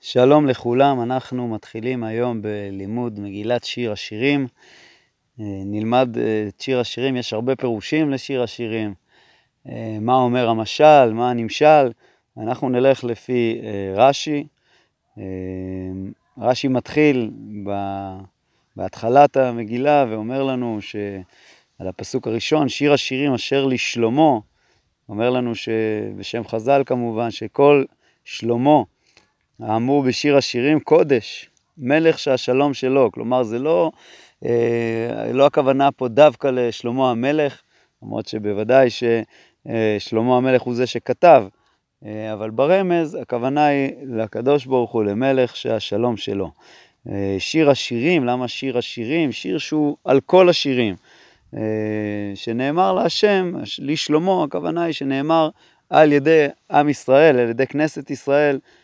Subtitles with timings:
[0.00, 4.46] שלום לכולם, אנחנו מתחילים היום בלימוד מגילת שיר השירים.
[5.40, 8.94] אה, נלמד אה, את שיר השירים, יש הרבה פירושים לשיר השירים.
[9.68, 11.92] אה, מה אומר המשל, מה הנמשל.
[12.36, 13.60] אנחנו נלך לפי
[13.94, 14.46] רש"י.
[16.38, 17.30] רש"י מתחיל
[18.76, 24.38] בהתחלת המגילה ואומר לנו שעל הפסוק הראשון, שיר השירים אשר לשלמה,
[25.08, 27.84] אומר לנו שבשם חז"ל כמובן, שכל
[28.24, 28.82] שלמה
[29.62, 33.12] האמור בשיר השירים קודש, מלך שהשלום שלו.
[33.12, 33.90] כלומר, זה לא,
[34.44, 37.60] אה, לא הכוונה פה דווקא לשלמה המלך,
[38.02, 41.44] למרות שבוודאי ששלמה המלך הוא זה שכתב,
[42.04, 46.50] אה, אבל ברמז הכוונה היא לקדוש ברוך הוא, למלך שהשלום שלו.
[47.08, 49.32] אה, שיר השירים, למה שיר השירים?
[49.32, 50.94] שיר שהוא על כל השירים.
[51.56, 51.60] אה,
[52.34, 55.50] שנאמר להשם, לשלמה, הכוונה היא שנאמר
[55.90, 58.77] על ידי עם ישראל, על ידי כנסת ישראל, אה,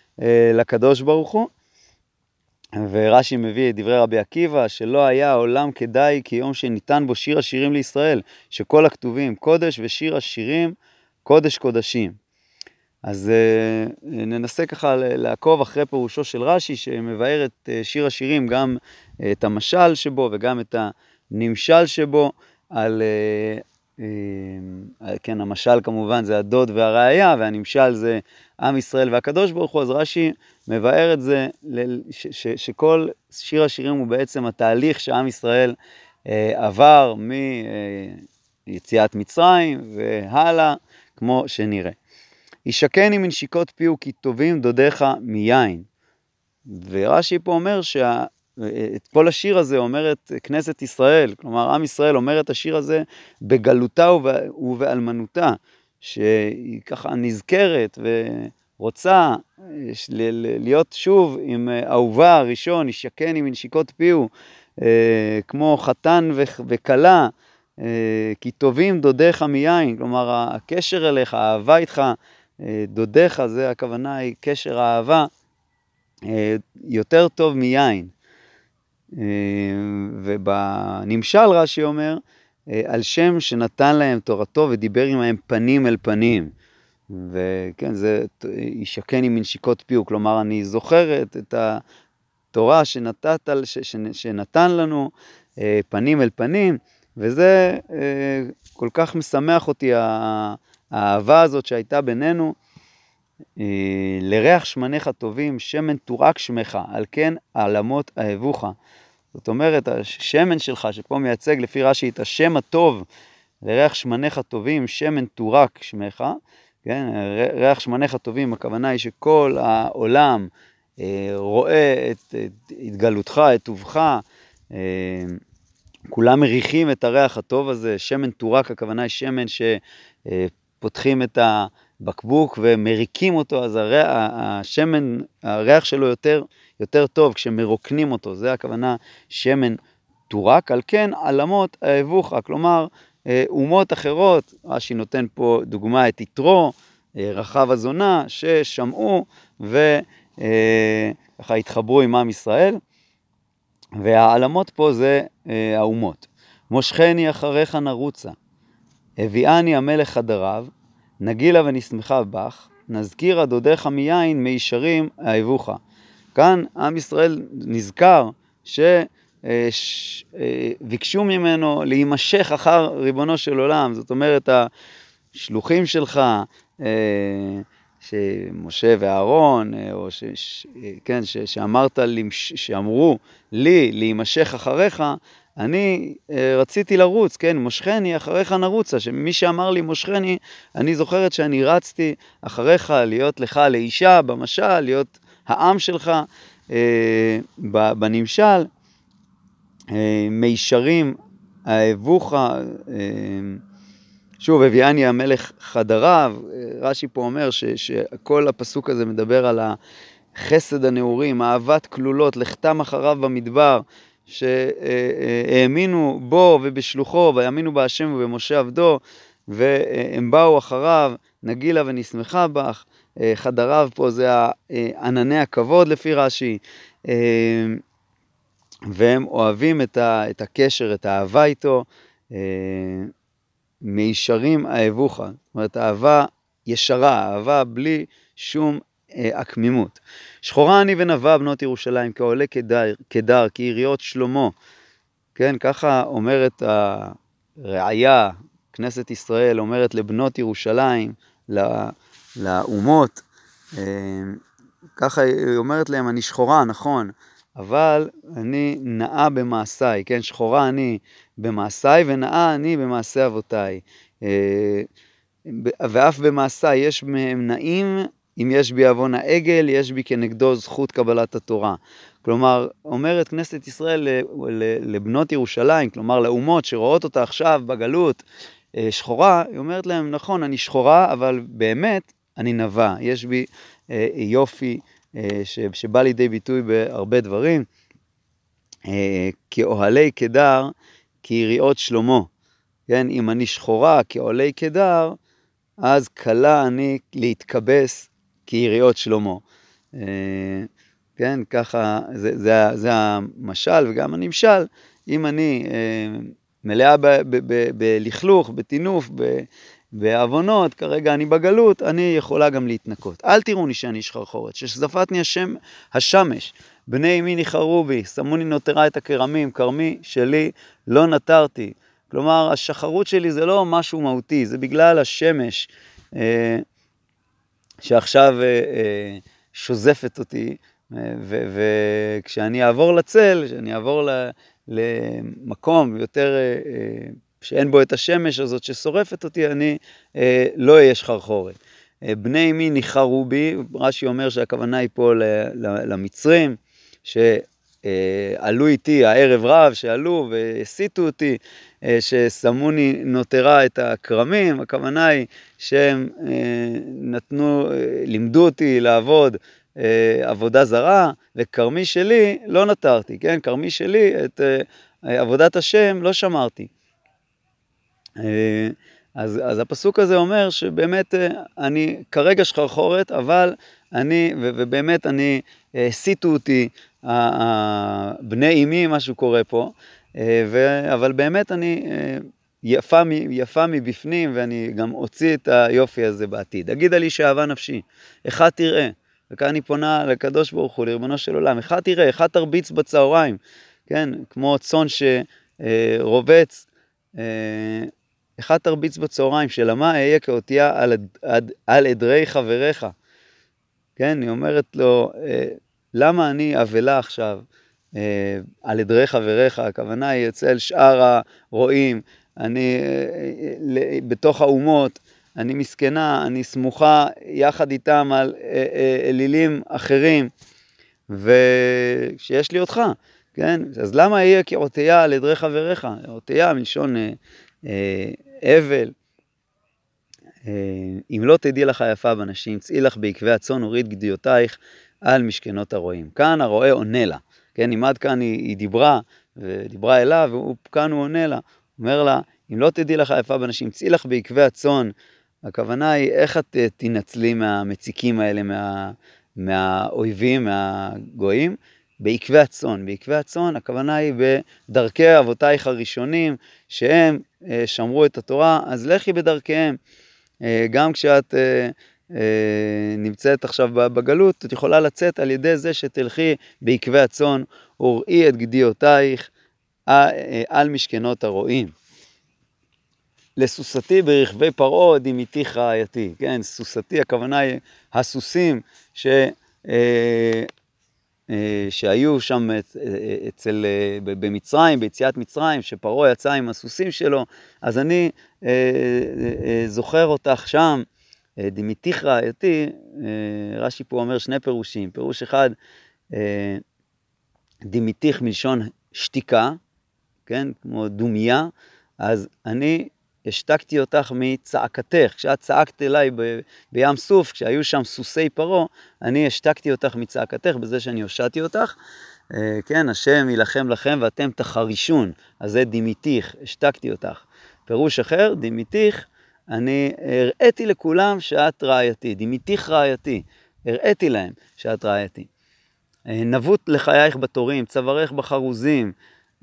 [0.55, 1.49] לקדוש ברוך הוא.
[2.91, 7.73] ורש"י מביא את דברי רבי עקיבא, שלא היה העולם כדאי כיום שניתן בו שיר השירים
[7.73, 10.75] לישראל, שכל הכתובים קודש ושיר השירים
[11.23, 12.13] קודש קודשים.
[13.03, 18.77] אז uh, ננסה ככה לעקוב אחרי פירושו של רש"י, שמבאר את uh, שיר השירים, גם
[18.77, 20.75] uh, את המשל שבו וגם את
[21.31, 22.33] הנמשל שבו,
[22.71, 23.03] על,
[25.23, 28.21] כן, המשל כמובן זה הדוד והראיה, והנמשל זה
[28.61, 30.33] עם ישראל והקדוש ברוך הוא, אז רש"י
[30.69, 31.49] מבאר את זה,
[32.57, 35.75] שכל שיר השירים הוא בעצם התהליך שעם ישראל
[36.29, 37.15] אה, עבר
[38.67, 40.75] מיציאת מצרים והלאה,
[41.17, 41.91] כמו שנראה.
[42.67, 45.83] ישקני מנשיקות פיהו כי טובים דודיך מיין.
[46.91, 48.25] ורש"י פה אומר שה...
[48.97, 53.03] את כל השיר הזה אומרת כנסת ישראל, כלומר עם ישראל אומר את השיר הזה
[53.43, 54.13] בגלותה
[54.59, 55.53] ובאלמנותה.
[56.05, 57.99] שהיא ככה נזכרת
[58.79, 59.65] ורוצה אה,
[60.59, 64.29] להיות שוב עם אה, אהובה הראשון, ישקני מנשיקות פיהו,
[64.83, 66.31] אה, כמו חתן
[66.67, 67.29] וכלה,
[68.41, 72.03] כי טובים דודיך מיין, כלומר הקשר אליך, האהבה איתך,
[72.89, 75.27] דודיך, זה הכוונה היא קשר האהבה,
[76.85, 78.09] יותר טוב מיין.
[80.23, 82.19] ובנמשל רש"י אומר,
[82.71, 86.51] אה, על שם שנתן להם תורתו ודיבר עמהם פנים אל פנים.
[87.11, 88.25] וכן, זה
[88.59, 91.55] ישקני מנשיקות פיהו, כלומר, אני זוכרת את
[92.51, 93.49] התורה שנתת,
[94.13, 95.11] שנתן לנו
[95.59, 96.79] אה, פנים אל פנים,
[97.17, 98.43] וזה אה,
[98.73, 99.91] כל כך משמח אותי,
[100.91, 102.55] האהבה הזאת שהייתה בינינו.
[104.21, 108.65] לריח שמניך טובים, שמן תורק שמך, על כן העלמות אהבוך.
[109.35, 113.05] זאת אומרת, השמן שלך, שפה מייצג לפי רש"י את השם הטוב,
[113.63, 116.25] לריח שמניך טובים, שמן תורק שמך,
[116.85, 117.07] כן,
[117.55, 120.49] ריח שמניך טובים, הכוונה היא שכל העולם
[121.01, 123.97] אה, רואה את, את התגלותך, את טובך,
[124.73, 125.23] אה,
[126.11, 131.39] כולם מריחים את הריח הטוב הזה, שמן תורק, הכוונה היא שמן שפותחים את
[132.01, 136.43] הבקבוק ומריקים אותו, אז הריח, השמן, הריח שלו יותר
[136.81, 138.97] יותר טוב כשמרוקנים אותו, זה הכוונה
[139.29, 139.75] שמן
[140.29, 142.87] טורק, על כן עלמות אהבוך, כלומר
[143.27, 146.73] אה, אומות אחרות, רש"י נותן פה דוגמה את יתרו,
[147.17, 149.25] אה, רחב הזונה, ששמעו
[149.61, 149.85] וככה
[151.51, 152.77] אה, התחברו עם עם ישראל,
[154.03, 155.23] והעלמות פה זה
[155.77, 156.27] האומות.
[156.71, 158.31] מושכני אחריך נרוצה,
[159.19, 160.67] הביאני המלך חדריו,
[161.21, 165.71] נגילה ונשמחה בך, נזכירה דודיך מיין מישרים אהבוך.
[166.35, 168.31] כאן עם ישראל נזכר
[168.65, 168.89] שביקשו
[171.19, 174.49] אה, אה, ממנו להימשך אחר ריבונו של עולם, זאת אומרת,
[175.35, 176.21] השלוחים שלך,
[176.81, 176.87] אה,
[178.01, 180.67] שמשה ואהרון, או ש, ש,
[181.05, 181.99] כן, ש, שאמרת,
[182.33, 183.19] שאמרו
[183.53, 185.03] לי להימשך אחריך,
[185.59, 186.15] אני
[186.59, 190.39] רציתי לרוץ, כן, מושכני אחריך נרוצה, שמי שאמר לי מושכני,
[190.75, 196.11] אני זוכרת שאני רצתי אחריך להיות לך לאישה, במשל, להיות העם שלך
[196.71, 197.39] אה,
[197.99, 198.65] בנמשל,
[199.91, 201.15] אה, מישרים
[201.67, 202.61] אהבוך, אה,
[204.39, 209.61] שוב, הביאני המלך חדריו, אה, רש"י פה אומר ש, שכל הפסוק הזה מדבר על
[210.37, 213.81] החסד הנעורים, אהבת כלולות, לכתם אחריו במדבר,
[214.27, 219.01] שהאמינו בו ובשלוחו, ויאמינו בהשם ובמשה עבדו,
[219.49, 221.13] והם באו אחריו,
[221.43, 222.85] נגילה ונשמחה בך.
[223.21, 224.29] אה, חדריו פה זה
[225.03, 226.59] ענני הכבוד לפי רש"י,
[227.09, 227.67] אה,
[228.91, 231.85] והם אוהבים את הקשר, את האהבה איתו,
[232.33, 232.39] אה,
[233.83, 236.25] מישרים אהבוך, זאת אומרת אהבה
[236.67, 238.07] ישרה, אהבה בלי
[238.37, 238.79] שום
[239.35, 240.01] הקמימות.
[240.43, 244.49] שחורה אני ונבה בנות ירושלים, כעולה כדר, כדר כעיריות שלמה.
[245.35, 246.63] כן, ככה אומרת
[247.57, 248.31] הראיה,
[248.73, 251.13] כנסת ישראל אומרת לבנות ירושלים,
[252.37, 253.23] לאומות,
[254.97, 257.11] ככה היא אומרת להם, אני שחורה, נכון,
[257.57, 260.99] אבל אני נאה במעשיי, כן, שחורה אני
[261.39, 263.81] במעשיי ונאה אני במעשי אבותיי.
[264.23, 264.83] אה,
[265.91, 267.99] ואף במעשיי יש מהם נאים,
[268.39, 271.75] אם יש בי עוון העגל, יש בי כנגדו זכות קבלת התורה.
[272.23, 274.09] כלומר, אומרת כנסת ישראל
[274.81, 278.23] לבנות ירושלים, כלומר לאומות שרואות אותה עכשיו בגלות
[278.77, 283.45] אה, שחורה, היא אומרת להם, נכון, אני שחורה, אבל באמת אני נבה, יש בי
[283.91, 284.79] אה, יופי
[285.73, 287.65] שבא לידי ביטוי בהרבה דברים.
[289.51, 290.69] כאוהלי קדר,
[291.23, 292.21] כיריעות שלמה.
[292.89, 295.13] כן, אם אני שחורה כעולי קדר,
[295.79, 298.09] אז קלה אני להתכבס
[298.47, 299.35] כיריעות שלמה.
[299.95, 300.65] אה,
[301.17, 304.67] כן, ככה, זה, זה, זה המשל וגם הנמשל.
[305.09, 306.19] אם אני אה,
[306.65, 306.97] מלאה
[307.77, 309.11] בלכלוך, בטינוף,
[309.93, 313.25] בעוונות, כרגע אני בגלות, אני יכולה גם להתנקות.
[313.25, 315.55] אל תראוני שאני שחרחורת, ששזפתני השם,
[315.95, 316.53] השמש,
[316.89, 320.51] בני אמי ניחרו בי, שמוני נותרה את הכרמים, כרמי שלי
[320.87, 321.73] לא נטרתי.
[322.11, 325.69] כלומר, השחרות שלי זה לא משהו מהותי, זה בגלל השמש
[326.17, 326.59] אה,
[327.85, 329.19] שעכשיו אה, אה,
[329.53, 330.57] שוזפת אותי,
[330.97, 331.15] אה,
[332.21, 334.09] וכשאני אעבור לצל, כשאני אעבור
[334.69, 336.35] למקום יותר,
[337.41, 339.79] שאין בו את השמש הזאת ששורפת אותי, אני
[340.57, 341.59] לא אהיה שחרחורת.
[342.03, 345.13] בני אמי ניחרו בי, רש"י אומר שהכוונה היא פה
[345.87, 346.57] למצרים,
[347.05, 347.17] ש...
[347.85, 351.39] אה, עלו איתי הערב רב, שעלו והסיתו אותי,
[351.85, 355.27] אה, ששמוני נותרה את הכרמים, הכוונה היא
[355.59, 356.33] שהם אה,
[357.01, 357.69] נתנו,
[358.07, 359.37] לימדו אותי לעבוד
[360.23, 363.41] עבודה זרה, וכרמי שלי לא נתרתי, כן?
[363.41, 364.41] כרמי שלי, את
[365.03, 366.67] עבודת השם לא שמרתי.
[369.15, 371.15] אז, אז הפסוק הזה אומר שבאמת
[371.59, 373.55] אני כרגע שחרחורת, אבל
[373.93, 375.41] אני, ובאמת אני,
[375.75, 376.69] הסיתו אותי,
[378.21, 379.71] בני אמי, משהו קורה פה,
[380.17, 380.81] אה, ו...
[380.95, 382.19] אבל באמת אני אה,
[382.63, 386.71] יפה, יפה מבפנים, ואני גם אוציא את היופי הזה בעתיד.
[386.71, 387.81] אגיד על איש אהבה נפשי,
[388.29, 388.89] אחד תראה,
[389.31, 393.37] וכאן אני פונה לקדוש ברוך הוא, לריבונו של עולם, אחד תראה, אחד תרביץ בצהריים,
[393.87, 396.67] כן, כמו צאן שרובץ,
[397.19, 397.85] אה,
[398.41, 400.93] אחד תרביץ בצהריים, שלמה אהיה כאותיה על,
[401.23, 402.87] על, על עדרי חבריך.
[403.97, 405.13] כן, היא אומרת לו,
[405.95, 407.41] למה אני אבלה עכשיו
[407.97, 411.21] אה, על עדרי חבריך, הכוונה היא אצל שאר
[411.53, 412.01] הרועים,
[412.39, 414.99] אני אה, אה, בתוך האומות,
[415.37, 420.29] אני מסכנה, אני סמוכה יחד איתם על אה, אה, אלילים אחרים,
[421.11, 422.81] ושיש לי אותך,
[423.35, 423.61] כן?
[423.83, 425.89] אז למה אהיה כעוטיה על עדרי חבריך?
[426.09, 427.13] עוטיה מלשון אה,
[427.67, 428.91] אה, אבל.
[430.47, 430.53] אה,
[431.11, 434.59] אם לא תדעי לך יפה בנשים, צאי לך בעקבי הצאן, הוריד גדיותייך,
[435.05, 436.11] על משכנות הרועים.
[436.11, 437.17] כאן הרועה עונה לה,
[437.55, 439.01] כן, אם עד כאן היא, היא דיברה,
[439.37, 440.31] ודיברה אליו,
[440.67, 441.39] וכאן הוא עונה לה,
[441.79, 442.21] אומר לה,
[442.53, 444.91] אם לא תדעי לך יפה בנשים, צאי לך בעקבי הצאן,
[445.45, 448.93] הכוונה היא איך את אה, תנצלי מהמציקים האלה, מה,
[449.37, 451.57] מהאויבים, מהגויים,
[452.01, 452.87] בעקבי הצאן.
[452.87, 454.15] בעקבי הצאן, הכוונה היא
[454.69, 456.37] בדרכי אבותייך הראשונים,
[456.69, 459.77] שהם אה, שמרו את התורה, אז לכי בדרכיהם.
[460.43, 461.35] אה, גם כשאת
[462.99, 467.43] נמצאת עכשיו בגלות, את יכולה לצאת על ידי זה שתלכי בעקבי הצאן,
[467.81, 469.31] וראי את גדיעותייך
[469.89, 471.69] אה, על משכנות הרועים.
[473.37, 477.59] לסוסתי ברכבי פרעה דמיתיך רעייתי, כן, סוסתי, הכוונה היא
[477.93, 478.61] הסוסים
[478.95, 479.07] ש,
[479.69, 480.45] אה,
[481.71, 482.51] שהיו שם
[483.29, 483.67] אצל,
[484.05, 487.27] במצרים, ביציאת מצרים, שפרעה יצא עם הסוסים שלו,
[487.63, 488.11] אז אני
[489.67, 490.95] זוכר אותך שם, אה,
[491.39, 492.67] דמיתיך רעייתי,
[493.05, 494.91] אה, רש"י פה אומר שני פירושים.
[494.91, 495.51] פירוש אחד,
[496.15, 496.57] אה,
[497.65, 499.53] דמיתיך מלשון שתיקה,
[500.27, 501.47] כן, כמו דומיה,
[501.99, 502.89] אז אני
[503.27, 505.15] השתקתי אותך מצעקתך.
[505.17, 506.41] כשאת צעקת אליי ב,
[506.73, 508.67] בים סוף, כשהיו שם סוסי פרעה,
[509.03, 511.75] אני השתקתי אותך מצעקתך בזה שאני הושעתי אותך.
[512.67, 517.25] כן, השם יילחם לכם ואתם תחרישון, אז זה דמיתיך, השתקתי אותך.
[517.65, 519.07] פירוש אחר, דמיתיך,
[519.49, 523.23] אני הראיתי לכולם שאת רעייתי, דימיתיך רעייתי,
[523.67, 525.27] הראיתי להם שאת רעייתי.
[526.09, 528.93] אה, נבוט לחייך בתורים, צווארך בחרוזים,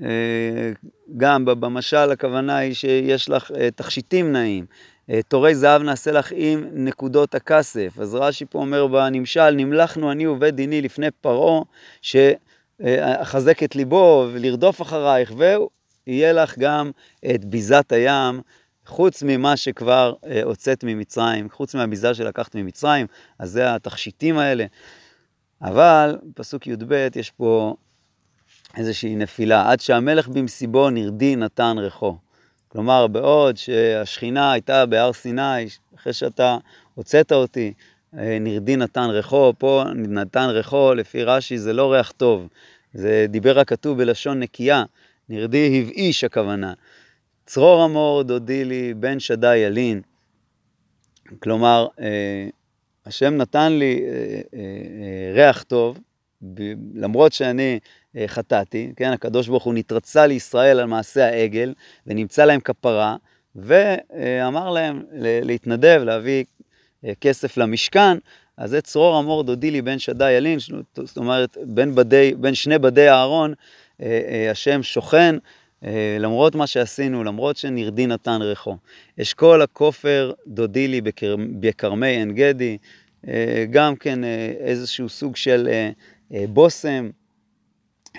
[0.01, 0.72] אה,
[1.17, 4.65] גם במשל הכוונה היא שיש לך אה, תכשיטים נעים,
[5.27, 8.00] תורי זהב נעשה לך עם נקודות הכסף.
[8.00, 11.62] אז רש"י פה אומר בנמשל, נמלכנו אני ובית דיני לפני פרעה,
[12.01, 15.34] שאחזק את ליבו ולרדוף אחרייך,
[16.08, 16.91] ויהיה לך גם
[17.36, 18.41] את ביזת הים,
[18.91, 23.07] חוץ ממה שכבר הוצאת ממצרים, חוץ מהביזה שלקחת ממצרים,
[23.39, 24.65] אז זה התכשיטים האלה.
[25.62, 27.75] אבל פסוק י"ב יש פה
[28.77, 32.17] איזושהי נפילה, עד שהמלך במסיבו נרדי נתן ריחו.
[32.67, 36.57] כלומר, בעוד שהשכינה הייתה בהר סיני, אחרי שאתה
[36.95, 37.74] הוצאת אותי,
[38.17, 42.48] אה, נרדי נתן ריחו, פה נתן ריחו, לפי רש"י זה לא ריח טוב,
[42.93, 44.83] זה דיבר הכתוב בלשון נקייה,
[45.29, 46.74] נרדי הבאיש הכוונה.
[47.45, 50.01] צרור המור דודי לי בן שדי ילין.
[51.39, 52.48] כלומר, אה,
[53.05, 54.01] השם נתן לי
[54.53, 56.00] אה, ריח טוב,
[56.93, 57.79] למרות שאני
[58.15, 61.74] אה, חטאתי, כן, הקדוש ברוך הוא נתרצה לישראל על מעשה העגל,
[62.07, 63.15] ונמצא להם כפרה,
[63.55, 65.03] ואמר להם
[65.43, 66.43] להתנדב, להביא
[67.05, 68.17] אה, כסף למשכן,
[68.57, 70.60] אז זה צרור אמור דודי לי בן שדי ילין,
[70.95, 73.53] זאת אומרת, בין, בדי, בין שני בדי אהרון,
[74.01, 75.36] אה, השם שוכן,
[76.19, 78.77] למרות מה שעשינו, למרות שנרדי נתן ריחו.
[79.21, 81.01] אשכול הכופר דודי לי
[81.59, 82.77] בכרמי עין גדי,
[83.69, 84.19] גם כן
[84.59, 85.69] איזשהו סוג של
[86.31, 87.09] בושם,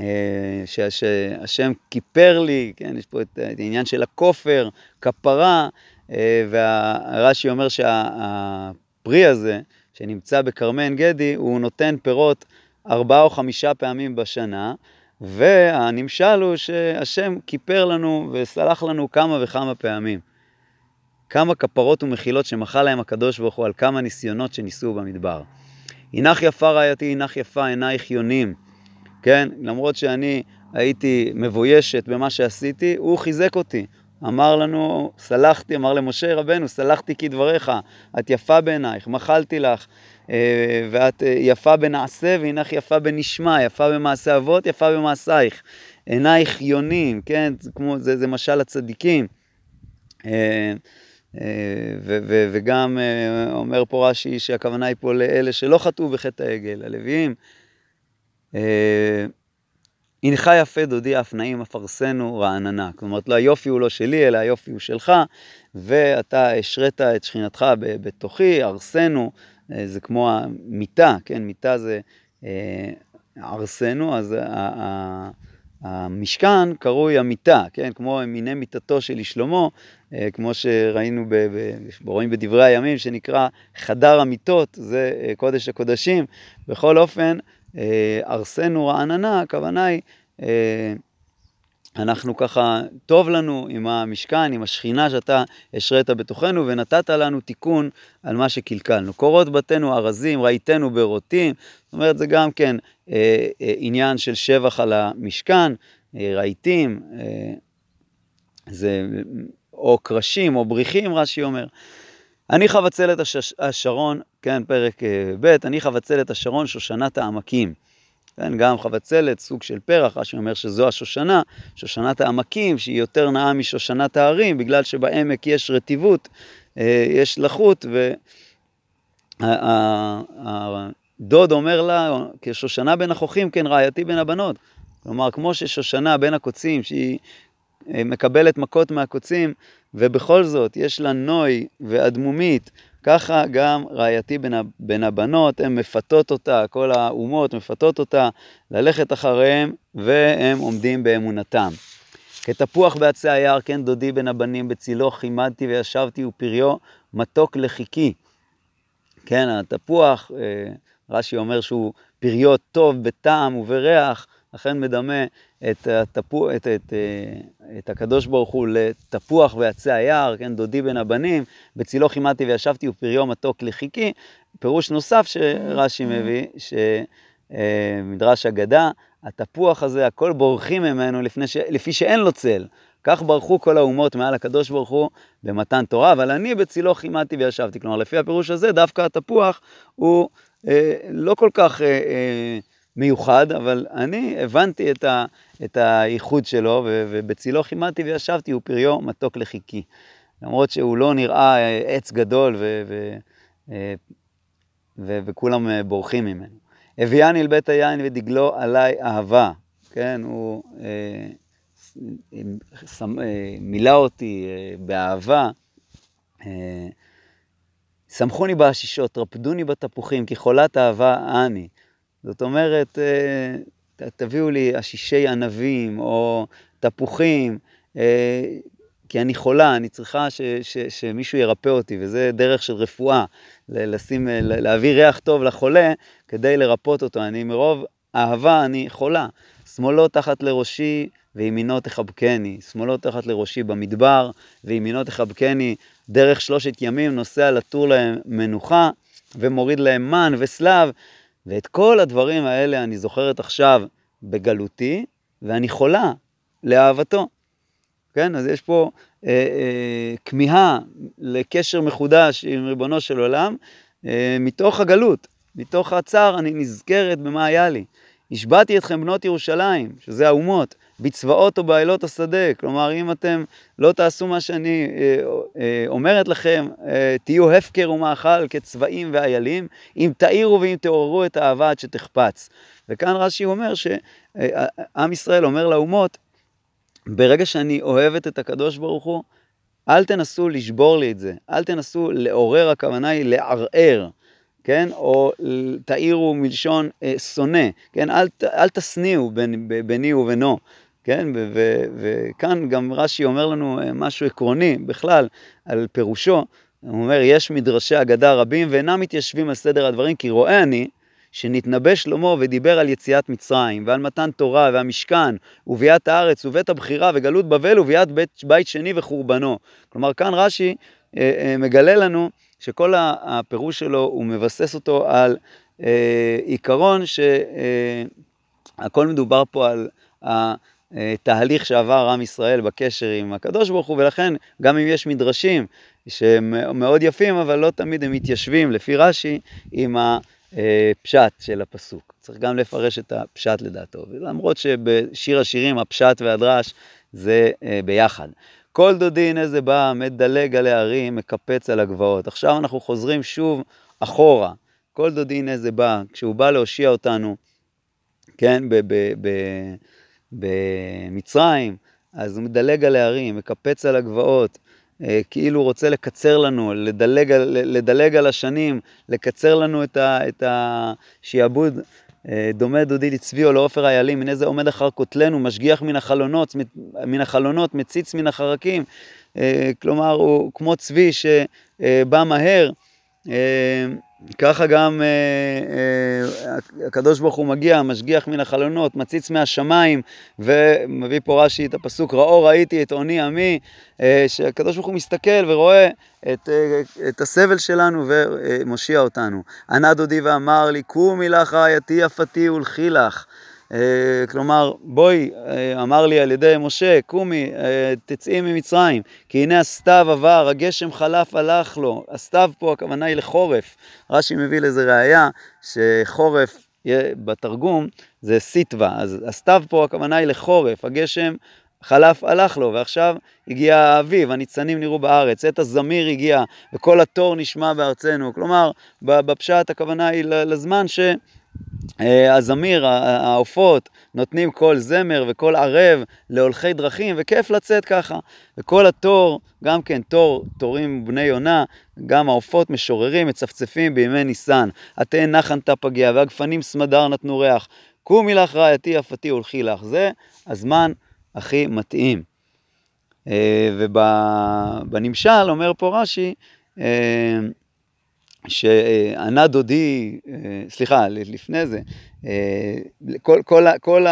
[0.00, 4.68] אה, שהשם כיפר לי, כן, יש פה את, העניין של הכופר,
[5.00, 5.68] כפרה,
[6.10, 9.60] אה, והרש"י אומר שהפרי הזה,
[9.94, 12.44] שנמצא בכרמי עין גדי, הוא נותן פירות
[12.90, 14.74] ארבעה או חמישה פעמים בשנה,
[15.22, 20.20] והנמשל הוא שהשם כיפר לנו וסלח לנו כמה וכמה פעמים.
[21.30, 25.42] כמה כפרות ומחילות שמחה להם הקדוש ברוך הוא על כמה ניסיונות שניסו במדבר.
[26.14, 28.54] הנך יפה רעייתי, הנך יפה עינייך יונים.
[29.22, 29.48] כן?
[29.60, 33.86] למרות שאני הייתי מבוישת במה שעשיתי, הוא חיזק אותי.
[34.24, 37.72] אמר לנו, סלחתי, אמר למשה רבנו, סלחתי כדבריך,
[38.18, 39.86] את יפה בעינייך, מחלתי לך,
[40.90, 45.62] ואת אה, יפה בנעשה והנך יפה בנשמע, יפה במעשה אבות, יפה במעשייך.
[46.06, 47.52] עינייך יונים, כן?
[47.60, 49.26] זה, כמו, זה, זה משל הצדיקים.
[50.26, 50.72] אה,
[52.52, 52.98] וגם
[53.52, 57.34] אומר פה רש"י שהכוונה היא פה לאלה שלא חטאו בחטא העגל, הלוויים.
[58.54, 59.26] אה,
[60.24, 62.90] הנך יפה דודי אף נעים אפרסנו רעננה.
[62.96, 65.12] כלומר, לא היופי הוא לא שלי, אלא היופי הוא שלך,
[65.74, 69.51] ואתה השרית את שכינתך בתוכי, ארסנו, אה,
[69.84, 72.00] זה כמו המיטה, כן, מיטה זה
[72.44, 72.92] אה,
[73.38, 74.36] ארסנו, אז
[75.82, 79.68] המשכן קרוי המיטה, כן, כמו מיני מיטתו של שלמה,
[80.32, 81.76] כמו שראינו, ב, ב,
[82.06, 86.26] רואים בדברי הימים, שנקרא חדר המיטות, זה קודש הקודשים.
[86.68, 87.38] בכל אופן,
[87.78, 90.00] אה, ארסנו רעננה, הכוונה היא,
[90.42, 90.94] אה,
[91.96, 95.44] אנחנו ככה, טוב לנו עם המשכן, עם השכינה שאתה
[95.74, 97.90] השרית בתוכנו, ונתת לנו תיקון
[98.22, 99.12] על מה שקלקלנו.
[99.12, 102.76] קורות בתינו ארזים, ראיתנו ברוטים, זאת אומרת, זה גם כן
[103.10, 105.72] אה, אה, עניין של שבח על המשכן,
[106.16, 107.54] אה, רהיטים, אה,
[108.66, 109.06] זה
[109.72, 111.66] או קרשים או בריחים, רש"י אומר.
[112.50, 113.54] אני חבצלת הש...
[113.58, 117.74] השרון, כן, פרק אה, ב', אני חבצלת השרון, שושנת העמקים.
[118.36, 121.42] כן, גם חבצלת, סוג של פרח, רש"י אומר שזו השושנה,
[121.76, 126.28] שושנת העמקים, שהיא יותר נאה משושנת ההרים, בגלל שבעמק יש רטיבות,
[126.78, 127.86] אה, יש לחות,
[131.20, 134.56] והדוד אומר לה, כשושנה בין החוכים, כן, רעייתי בין הבנות.
[135.02, 137.18] כלומר, כמו ששושנה בין הקוצים, שהיא
[137.94, 139.54] אה, מקבלת מכות מהקוצים,
[139.94, 142.70] ובכל זאת יש לה נוי ואדמומית,
[143.02, 148.28] ככה גם רעייתי בין, בין הבנות, הן מפתות אותה, כל האומות מפתות אותה,
[148.70, 151.72] ללכת אחריהם, והם עומדים באמונתם.
[152.42, 156.76] כתפוח בעצי היער, כן דודי בין הבנים, בצילו חימדתי וישבתי ופריו
[157.14, 158.12] מתוק לחיקי.
[159.26, 160.72] כן, התפוח, אה,
[161.10, 165.24] רש"י אומר שהוא פריו טוב בטעם ובריח, לכן מדמה
[165.70, 170.96] את, התפו, את, את, אה, את הקדוש ברוך הוא לתפוח ועצי היער, כן, דודי בין
[170.96, 171.44] הבנים,
[171.76, 174.12] בצילו חימדתי וישבתי ופריו מתוק לחיקי.
[174.58, 176.46] פירוש נוסף שרש"י מביא,
[177.50, 178.90] שמדרש אגדה,
[179.24, 181.56] התפוח הזה, הכל בורחים ממנו לפני ש...
[181.56, 182.66] לפי שאין לו צל.
[183.04, 185.10] כך ברחו כל האומות מעל הקדוש ברוך הוא
[185.42, 187.80] במתן תורה, אבל אני בצילו חימדתי וישבתי.
[187.80, 189.60] כלומר, לפי הפירוש הזה, דווקא התפוח
[189.94, 190.28] הוא
[190.68, 191.82] אה, לא כל כך...
[191.82, 192.58] אה, אה,
[192.96, 195.24] מיוחד, אבל אני הבנתי את, ה,
[195.64, 199.82] את הייחוד שלו, ו, ובצילו חימדתי וישבתי, הוא פריו מתוק לחיקי.
[200.42, 203.16] למרות שהוא לא נראה אה, עץ גדול ו, ו,
[203.72, 203.94] אה,
[204.98, 206.62] ו, וכולם אה, בורחים ממנו.
[206.98, 209.52] הביאני אל בית היין ודגלו עליי אהבה,
[209.90, 211.28] כן, הוא אה,
[213.60, 215.50] מילא אותי אה, באהבה,
[218.08, 221.68] שמחוני בעשישות, רפדוני בתפוחים, כי חולת אהבה אני.
[222.24, 222.98] זאת אומרת,
[224.16, 226.46] תביאו לי עשישי ענבים או
[226.80, 227.58] תפוחים,
[229.08, 233.24] כי אני חולה, אני צריכה ש, ש, שמישהו ירפא אותי, וזה דרך של רפואה,
[233.68, 235.92] לשים, להביא ריח טוב לחולה
[236.28, 237.22] כדי לרפות אותו.
[237.22, 239.26] אני מרוב אהבה, אני חולה.
[239.74, 242.58] שמאלו תחת לראשי וימינו תחבקני.
[242.70, 244.30] שמאלו תחת לראשי במדבר
[244.64, 245.76] וימינו תחבקני.
[246.08, 248.90] דרך שלושת ימים נוסע לתור להם מנוחה
[249.36, 250.90] ומוריד להם מן וסלב.
[251.46, 253.82] ואת כל הדברים האלה אני זוכרת עכשיו
[254.22, 255.04] בגלותי,
[255.42, 256.12] ואני חולה
[256.64, 257.28] לאהבתו.
[258.14, 258.36] כן?
[258.36, 258.90] אז יש פה
[259.26, 260.78] אה, אה, כמיהה
[261.18, 263.56] לקשר מחודש עם ריבונו של עולם,
[264.06, 267.84] אה, מתוך הגלות, מתוך הצער, אני נזכרת במה היה לי.
[268.32, 272.54] השבעתי אתכם בנות ירושלים, שזה האומות, בצבאות או באלות השדה.
[272.54, 273.44] כלומר, אם אתם
[273.78, 275.24] לא תעשו מה שאני אה,
[275.60, 281.70] אה, אומרת לכם, אה, תהיו הפקר ומאכל כצבאים ואיילים, אם תאירו ואם תעוררו את האהבה
[281.70, 282.48] עד שתחפץ.
[282.88, 283.98] וכאן רש"י אומר שעם
[284.96, 286.18] אה, ישראל אומר לאומות,
[287.06, 289.22] ברגע שאני אוהבת את הקדוש ברוך הוא,
[289.88, 294.08] אל תנסו לשבור לי את זה, אל תנסו לעורר, הכוונה היא לערער,
[294.64, 294.88] כן?
[294.92, 295.32] או
[295.84, 298.10] תאירו מלשון אה, שונא, כן?
[298.10, 300.58] אל, אל תשניאו בין, ביני ובינו,
[301.04, 301.28] כן?
[301.96, 305.28] וכאן גם רש"י אומר לנו אה, משהו עקרוני בכלל
[305.64, 306.44] על פירושו,
[306.80, 310.88] הוא אומר, יש מדרשי אגדה רבים ואינם מתיישבים על סדר הדברים, כי רואה אני,
[311.32, 315.34] שנתנבא שלמה ודיבר על יציאת מצרים, ועל מתן תורה והמשכן,
[315.66, 319.58] וביאת הארץ, ובית הבחירה, וגלות בבל, וביאת בית, בית שני וחורבנו.
[319.88, 320.74] כלומר, כאן רש"י
[321.16, 325.36] אה, אה, מגלה לנו שכל הפירוש שלו, הוא מבסס אותו על
[325.82, 329.88] אה, עיקרון שהכל אה, מדובר פה על
[330.96, 335.66] התהליך שעבר עם ישראל בקשר עם הקדוש ברוך הוא, ולכן גם אם יש מדרשים
[336.08, 339.40] שהם מאוד יפים, אבל לא תמיד הם מתיישבים, לפי רש"י,
[339.72, 340.18] עם ה...
[340.56, 342.14] אה, פשט של הפסוק.
[342.20, 346.74] צריך גם לפרש את הפשט לדעתו, למרות שבשיר השירים הפשט והדרש
[347.12, 348.28] זה אה, ביחד.
[348.72, 352.26] כל דודי הנה זה בא, מדלג על הערים, מקפץ על הגבעות.
[352.26, 353.62] עכשיו אנחנו חוזרים שוב
[354.00, 354.52] אחורה.
[354.92, 357.36] כל דודי הנה זה בא, כשהוא בא להושיע אותנו,
[358.38, 358.68] כן,
[360.32, 361.76] במצרים,
[362.12, 364.58] אז הוא מדלג על הערים, מקפץ על הגבעות.
[365.02, 371.78] אה, כאילו הוא רוצה לקצר לנו, לדלג, לדלג על השנים, לקצר לנו את השעבוד.
[372.28, 376.56] אה, דומה דודי לצבי או לעופר איילים, הנה זה עומד אחר כותלנו, משגיח מן החלונות,
[377.06, 378.84] מן החלונות, מציץ מן החרקים.
[379.36, 382.70] אה, כלומר, הוא כמו צבי שבא מהר.
[384.38, 385.06] ככה גם אה,
[386.46, 390.02] אה, הקדוש ברוך הוא מגיע, משגיח מן החלונות, מציץ מהשמיים,
[390.38, 393.58] ומביא פה רש"י את הפסוק, ראו ראיתי את עוני עמי,
[394.00, 395.88] אה, שהקדוש ברוך הוא מסתכל ורואה
[396.32, 399.42] את, אה, את הסבל שלנו ומושיע אותנו.
[399.70, 403.24] ענה דודי ואמר לי, קומי לך רעייתי יפתי ולכי לך.
[403.72, 409.60] אה, כלומר, בואי, אה, אמר לי על ידי משה, קומי, אה, תצאי ממצרים, כי הנה
[409.60, 412.04] הסתיו עבר, הגשם חלף, הלך לו.
[412.10, 413.76] הסתיו פה, הכוונה היא לחורף.
[414.10, 415.28] רש"י מביא לזה ראייה,
[415.62, 416.68] שחורף
[417.24, 417.86] בתרגום
[418.20, 421.34] זה סיטווה, אז הסתיו פה הכוונה היא לחורף, הגשם
[421.82, 423.16] חלף הלך לו, ועכשיו
[423.48, 428.34] הגיע האביב, הניצנים נראו בארץ, עת הזמיר הגיע, וכל התור נשמע בארצנו.
[428.34, 428.70] כלומר,
[429.02, 431.00] בפשט הכוונה היא לזמן ש...
[432.00, 438.18] אה, הזמיר, העופות, נותנים קול זמר וקול ערב להולכי דרכים, וכיף לצאת ככה.
[438.58, 441.64] וכל התור, גם כן תור, תורים בני יונה,
[442.06, 444.68] גם העופות משוררים, מצפצפים בימי ניסן.
[444.98, 447.68] התאן נחן תא פגיע, והגפנים סמדר נתנו ריח.
[448.02, 449.84] קומי לך רעייתי יפתי הולכי לך.
[449.84, 450.10] זה
[450.46, 450.92] הזמן
[451.34, 452.22] הכי מתאים.
[453.28, 456.34] אה, ובנמשל אומר פה רש"י,
[456.80, 457.38] אה,
[458.48, 460.34] שענה דודי, אה,
[460.68, 461.80] סליחה, לפני זה,
[462.26, 462.76] אה,
[463.22, 464.06] כל, כל, כל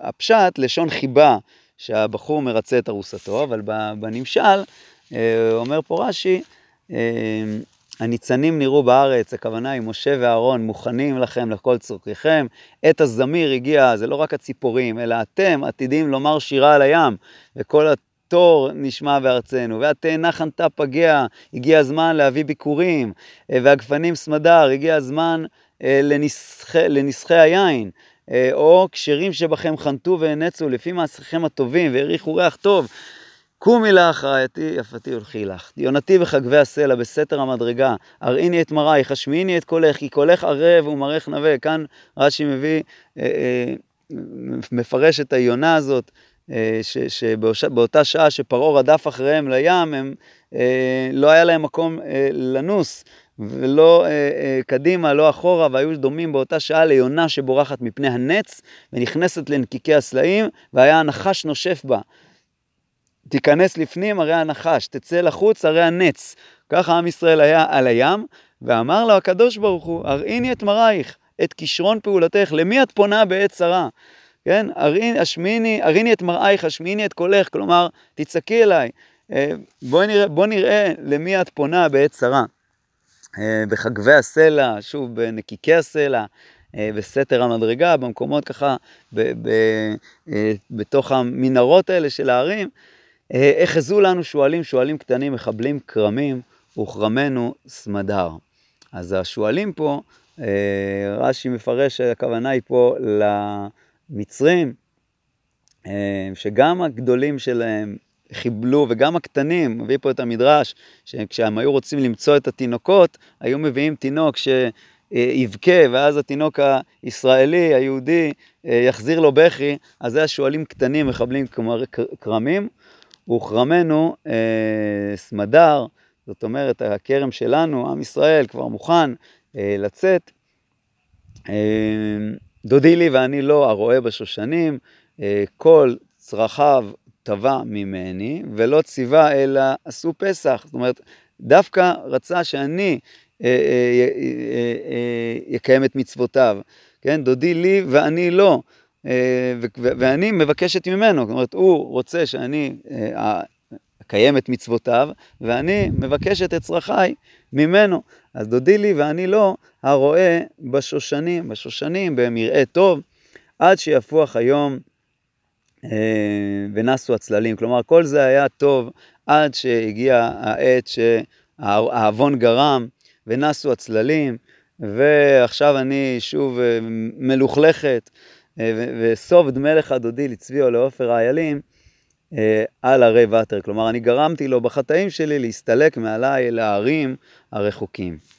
[0.00, 1.38] הפשט, לשון חיבה
[1.78, 3.60] שהבחור מרצה את ארוסתו, אבל
[4.00, 4.62] בנמשל,
[5.12, 6.42] אה, אומר פה רש"י,
[8.00, 12.46] הניצנים נראו בארץ, הכוונה היא משה ואהרון מוכנים לכם לכל צורכיכם.
[12.82, 17.16] עת הזמיר הגיע, זה לא רק הציפורים, אלא אתם עתידים לומר שירה על הים,
[17.56, 17.86] וכל
[18.28, 23.12] תור נשמע בארצנו, והתאנה חנתה פגע, הגיע הזמן להביא ביקורים,
[23.52, 25.44] אה, והגפנים סמדר, הגיע הזמן
[25.82, 27.90] אה, לנסחי, לנסחי היין,
[28.30, 32.88] אה, או כשרים שבכם חנתו והנצו לפי מעשיכם הטובים והריחו ריח טוב.
[33.58, 35.70] קומי לך רעייתי יפתי הולכי לך.
[35.76, 41.28] יונתי בחגבי הסלע, בסתר המדרגה, הראיני את מרייך, השמיעיני את קולך, כי קולך ערב ומראך
[41.28, 41.58] נווה.
[41.58, 41.84] כאן
[42.18, 42.82] רש"י מביא,
[44.72, 46.33] מפרש את היונה הזאת, אה,
[47.52, 50.14] שבאותה שעה שפרעה רדף אחריהם לים, הם
[51.12, 51.98] לא היה להם מקום
[52.32, 53.04] לנוס.
[53.38, 58.60] ולא אה, אה, קדימה, לא אחורה, והיו דומים באותה שעה ליונה שבורחת מפני הנץ
[58.92, 61.98] ונכנסת לנקיקי הסלעים, והיה הנחש נושף בה.
[63.28, 66.34] תיכנס לפנים, הרי הנחש, תצא לחוץ, הרי הנץ.
[66.68, 68.26] ככה עם ישראל היה על הים,
[68.62, 73.52] ואמר לו הקדוש ברוך הוא, הראיני את מראייך, את כישרון פעולתך, למי את פונה בעת
[73.52, 73.88] צרה?
[74.44, 78.90] כן, הראיני, השמיני, הראיני את מראייך, השמיני את קולך, כלומר, תצעקי אליי.
[79.32, 79.50] אה,
[79.82, 82.44] בואי נראה, בוא נראה למי את פונה בעת צרה.
[83.38, 86.24] אה, בחגבי הסלע, שוב בנקיקי הסלע,
[86.76, 88.76] אה, בסתר המדרגה, במקומות ככה,
[89.12, 89.50] ב, ב,
[90.70, 92.68] בתוך המנהרות האלה של ההרים,
[93.64, 96.40] אחזו לנו שועלים, שועלים קטנים, מחבלים כרמים,
[96.78, 98.30] וכרמנו סמדר.
[98.92, 100.00] אז השועלים פה,
[101.18, 102.94] רש"י מפרש שהכוונה היא פה
[104.10, 104.74] למצרים,
[106.34, 107.96] שגם הגדולים שלהם
[108.32, 113.96] חיבלו, וגם הקטנים, מביא פה את המדרש, שכשהם היו רוצים למצוא את התינוקות, היו מביאים
[113.96, 116.60] תינוק שיבכה, ואז התינוק
[117.02, 118.32] הישראלי, היהודי,
[118.64, 121.46] יחזיר לו בכי, אז זה השועלים קטנים, מחבלים
[122.20, 122.68] כרמים,
[123.30, 125.86] וכרמנו אה, סמדר,
[126.26, 129.10] זאת אומרת, הכרם שלנו, עם ישראל, כבר מוכן
[129.56, 130.30] אה, לצאת.
[131.48, 131.54] אה,
[132.64, 134.78] דודי לי ואני לא, הרועה בשושנים,
[135.56, 136.90] כל צרכיו
[137.22, 140.62] תבע ממני, ולא ציווה אלא עשו פסח.
[140.64, 141.00] זאת אומרת,
[141.40, 142.98] דווקא רצה שאני
[143.44, 144.08] אה, אה,
[145.80, 146.58] אה, את מצוותיו.
[147.02, 148.60] כן, דודי לי ואני לא.
[149.74, 152.76] ואני מבקשת ממנו, זאת אומרת, הוא רוצה שאני
[154.14, 155.08] אקיים את מצוותיו,
[155.40, 157.14] ואני מבקשת את צרכיי
[157.52, 158.02] ממנו.
[158.34, 163.00] אז דודי לי ואני לא, הרואה בשושנים, בשושנים, במראה טוב,
[163.58, 164.78] עד שיפוח היום
[165.84, 165.88] אה,
[166.74, 167.56] ונסו הצללים.
[167.56, 168.90] כלומר, כל זה היה טוב
[169.26, 172.86] עד שהגיע העת שהעוון גרם
[173.26, 174.36] ונסו הצללים,
[174.80, 176.78] ועכשיו אני שוב אה,
[177.18, 178.10] מלוכלכת,
[178.60, 181.60] אה, וסוב דמי לך דודי לעופר האיילים,
[182.82, 183.60] על הרי ותר.
[183.60, 187.16] כלומר, אני גרמתי לו בחטאים שלי להסתלק מעליי אל הערים
[187.52, 188.33] הרחוקים.